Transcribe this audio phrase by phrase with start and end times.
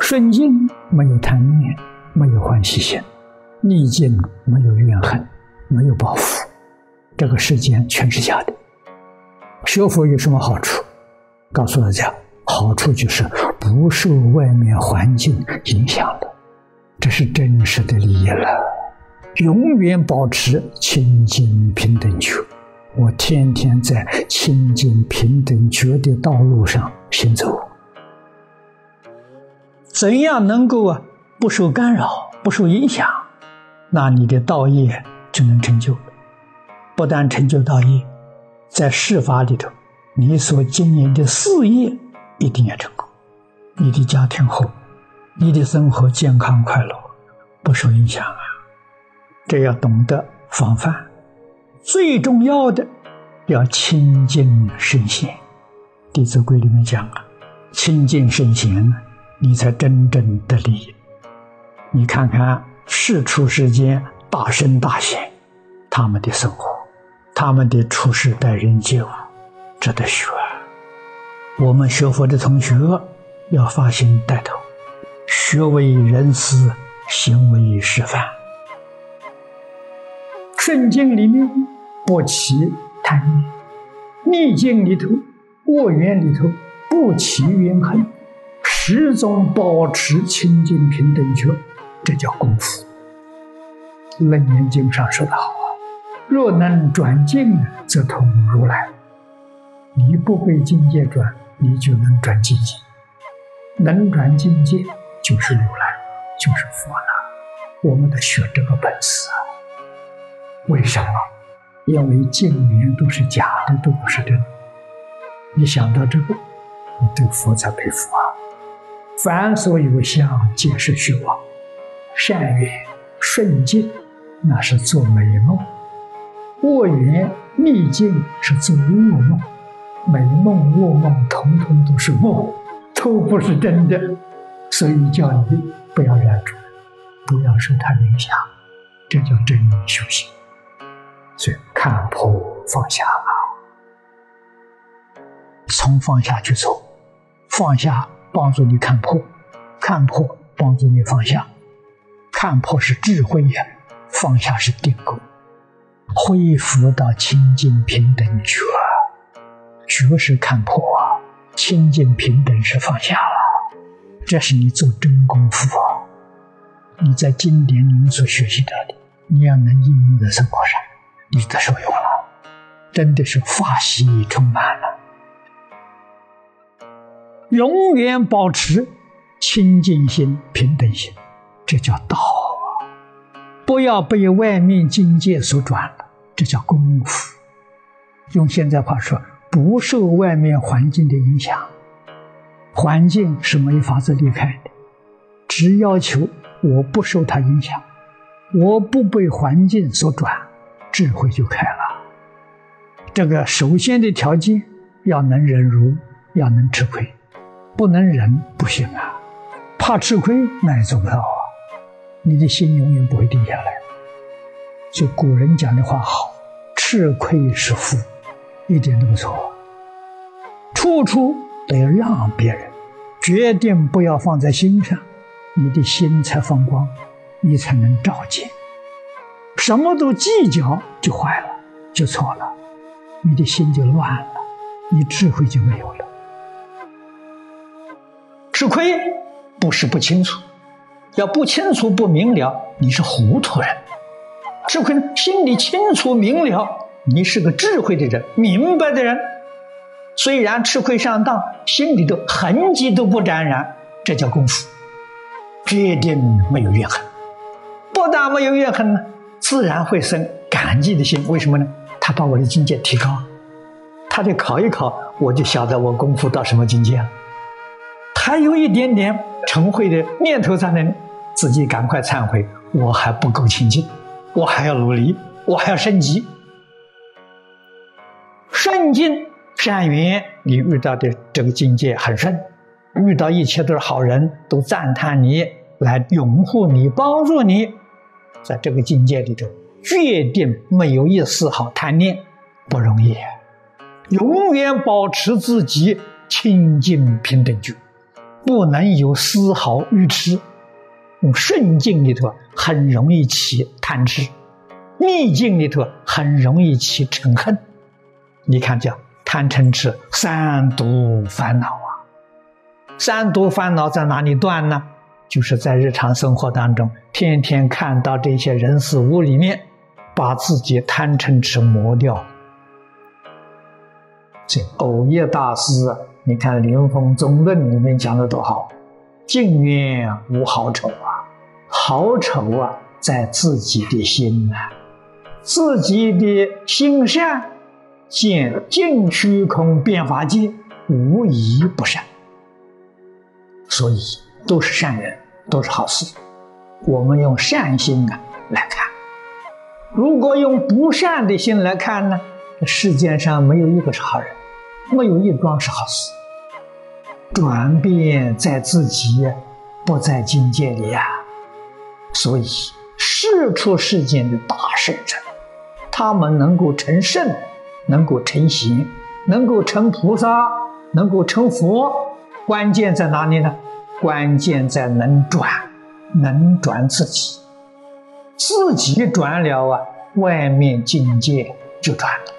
[0.00, 1.76] 顺境没有贪念，
[2.12, 3.00] 没有欢喜心；
[3.60, 5.26] 逆境没有怨恨，
[5.66, 6.48] 没有报复。
[7.16, 8.52] 这个世间全是假的。
[9.66, 10.82] 学佛有什么好处？
[11.52, 12.12] 告诉大家，
[12.46, 13.24] 好处就是
[13.58, 16.34] 不受外面环境影响了，
[17.00, 18.46] 这是真实的利益了。
[19.36, 22.32] 永远保持清净平等觉。
[22.96, 27.60] 我天天在清净平等觉的道路上行走。
[29.98, 31.02] 怎样能够啊
[31.40, 33.08] 不受干扰、不受影响？
[33.90, 35.96] 那你的道业就能成就。
[36.94, 38.06] 不但成就道业，
[38.68, 39.68] 在事法里头，
[40.14, 41.92] 你所经营的事业
[42.38, 43.08] 一定要成功，
[43.74, 44.70] 你的家庭好，
[45.34, 46.94] 你的生活健康快乐，
[47.64, 48.38] 不受影响啊。
[49.48, 50.94] 这要懂得防范。
[51.82, 52.86] 最重要的
[53.46, 55.30] 要清净圣贤，
[56.12, 57.24] 《弟子规》里面讲啊，
[57.72, 58.94] 清净圣贤，
[59.40, 60.94] 你才真正得利。
[61.92, 65.30] 你看看世出世间大圣大贤，
[65.88, 66.76] 他们的生活。
[67.34, 69.06] 他们的处世待人接物
[69.78, 70.26] 值得学。
[71.60, 72.74] 我们学佛的同学
[73.50, 74.56] 要发心带头，
[75.28, 76.72] 学为人师，
[77.08, 78.24] 行为示范。
[80.56, 81.48] 顺境里面
[82.04, 82.72] 不起
[83.04, 83.44] 贪
[84.24, 85.08] 念，逆境里头、
[85.66, 86.50] 恶缘里头
[86.90, 88.04] 不起怨恨，
[88.90, 91.54] 始终保持清净平等觉，
[92.02, 92.86] 这叫功夫。
[94.30, 95.76] 《楞严经》上说的好啊。
[96.26, 97.54] 若能转境，
[97.86, 98.88] 则通如来。
[99.92, 102.76] 你不被境界转，你就能转境界。
[103.76, 104.78] 能转境界，
[105.22, 105.94] 就是如来，
[106.40, 107.06] 就是佛了。
[107.82, 109.36] 我们得学这个本事啊！
[110.68, 111.12] 为什么？
[111.84, 114.46] 因为境缘都是假的，都不是真的。
[115.54, 116.34] 你想到这个，
[117.02, 118.27] 你对佛才佩服啊！
[119.24, 121.36] 凡所有相，皆是虚妄。
[122.14, 122.72] 善缘
[123.18, 123.90] 顺境，
[124.42, 125.58] 那是做美梦。
[126.62, 129.40] 恶缘逆境是做噩梦，
[130.06, 132.48] 美梦噩梦统统都是梦，
[132.94, 134.00] 都不是真的。
[134.70, 136.52] 所以叫你不要染着，
[137.26, 138.36] 不要受它影响，
[139.08, 140.30] 这叫真修行。
[141.36, 142.32] 所以看破
[142.72, 143.30] 放下啊，
[145.66, 146.80] 从放下去做，
[147.48, 149.20] 放下帮助你看破，
[149.80, 151.46] 看破帮助你放下，
[152.32, 153.64] 看破是智慧呀，
[154.08, 155.18] 放下是定功。
[156.14, 158.60] 恢复到清净平等觉，
[159.86, 161.20] 觉是看破啊，
[161.54, 163.76] 清净平等是放下了，
[164.26, 166.02] 这是你做真功夫啊！
[167.00, 168.94] 你在经典里面所学习到的，
[169.26, 170.80] 你要能应用在生活上，
[171.30, 172.24] 你的受用了，
[172.92, 174.97] 真的是法喜充满了。
[177.50, 178.86] 永远保持
[179.40, 181.14] 清净心、平等心，
[181.64, 182.84] 这叫道啊！
[183.64, 186.06] 不要被外面境界所转了。
[186.36, 187.38] 这叫功夫。
[188.32, 189.18] 用现在话说，
[189.50, 191.58] 不受外面环境的影响，
[192.74, 194.70] 环境是没法子离开的。
[195.48, 196.28] 只要求
[196.62, 197.80] 我不受它影响，
[198.54, 200.36] 我不被环境所转，
[200.92, 202.04] 智慧就开了。
[203.14, 204.62] 这个首先的条件
[205.04, 205.96] 要能忍辱，
[206.34, 207.10] 要能吃亏，
[207.78, 209.14] 不能忍不行啊！
[209.78, 210.34] 怕吃亏
[210.64, 211.38] 那也做不到啊！
[212.22, 213.72] 你的心永远不会定下来。
[214.90, 216.34] 就古人讲的话好，
[216.74, 217.96] 吃亏是福，
[218.66, 219.52] 一点都不错。
[220.74, 221.36] 处处
[221.68, 222.68] 得让别人，
[223.22, 224.98] 决定不要放在心上，
[225.54, 226.88] 你的心才放光，
[227.38, 228.50] 你才能照见。
[229.56, 231.46] 什么都计较就坏了，
[231.92, 232.52] 就错了，
[233.22, 234.26] 你的心就乱了，
[234.90, 236.07] 你智慧就没有了。
[238.58, 238.92] 吃亏
[239.60, 240.42] 不是不清楚，
[241.14, 243.68] 要不清楚不明了，你是糊涂人。
[244.66, 246.68] 吃亏，心里清楚明了，
[247.04, 249.16] 你是个智慧的人，明白的人。
[250.16, 254.66] 虽然吃亏上当，心里的痕迹都不沾染，这叫功夫，
[255.64, 256.20] 决定
[256.52, 257.00] 没有怨恨。
[257.94, 259.00] 不但没有怨恨呢，
[259.38, 261.24] 自然会生感激的心。
[261.28, 261.66] 为什么呢？
[262.00, 263.18] 他把我的境界提高，
[264.10, 267.08] 他得考一考，我就晓得我功夫到什么境界了。
[268.28, 270.92] 还有一点点成慧的念头在那里，
[271.34, 273.86] 自己赶快忏悔，我还不够清净。
[274.34, 275.16] 我还要努力，
[275.46, 276.26] 我还要升级。
[278.50, 279.24] 顺境
[279.56, 282.38] 善缘，你遇到的这个境界很顺，
[282.96, 285.46] 遇到一切都是好人，都赞叹你，
[285.78, 287.72] 来拥护你，帮助你，
[288.42, 289.46] 在这个境界里头，
[289.82, 292.18] 决定没有一丝毫贪念，
[292.68, 293.16] 不容易。
[294.10, 295.98] 永远保持自己
[296.28, 297.72] 清净平等觉，
[298.48, 300.40] 不能有丝毫愚痴。
[301.20, 304.26] 用顺境里头很容易起贪痴，
[304.96, 307.58] 逆境里头很容易起嗔恨。
[308.46, 312.08] 你看，叫贪嗔痴三毒烦恼啊！
[312.96, 314.82] 三毒烦恼在哪里断呢？
[315.28, 319.60] 就是在日常生活当中，天天看到这些人事物里面，
[320.14, 322.24] 把自己贪嗔痴磨掉。
[324.46, 325.94] 这偶业大师，
[326.28, 328.68] 你看《灵峰宗论》里面讲的多好，
[329.26, 331.24] 净愿无好丑啊，
[331.68, 334.68] 好丑啊，在自己的心啊，
[335.40, 337.44] 自己的心善，
[338.10, 340.52] 见净虚空变法界，
[340.90, 342.02] 无一不善，
[343.70, 343.98] 所以
[344.46, 345.16] 都是善人，
[345.48, 346.14] 都是好事。
[346.86, 348.20] 我们用善心啊
[348.50, 348.86] 来看，
[349.94, 352.20] 如果用不善的心来看呢，
[352.60, 354.28] 这世界上没有一个是好人。
[354.90, 356.12] 没有一桩是好事，
[357.34, 359.26] 转变在自己，
[359.84, 361.06] 不在境界里呀。
[362.14, 362.44] 所以，
[362.96, 365.16] 世出世间的大圣者，
[365.90, 367.30] 他们能够成圣，
[367.86, 368.86] 能够成贤，
[369.26, 370.48] 能够成菩萨，
[370.92, 371.92] 能够成佛，
[372.46, 373.54] 关键在哪里呢？
[374.00, 375.50] 关键在能转，
[376.14, 377.40] 能转自己，
[378.36, 379.80] 自己转了啊，
[380.14, 382.37] 外面境界就转了。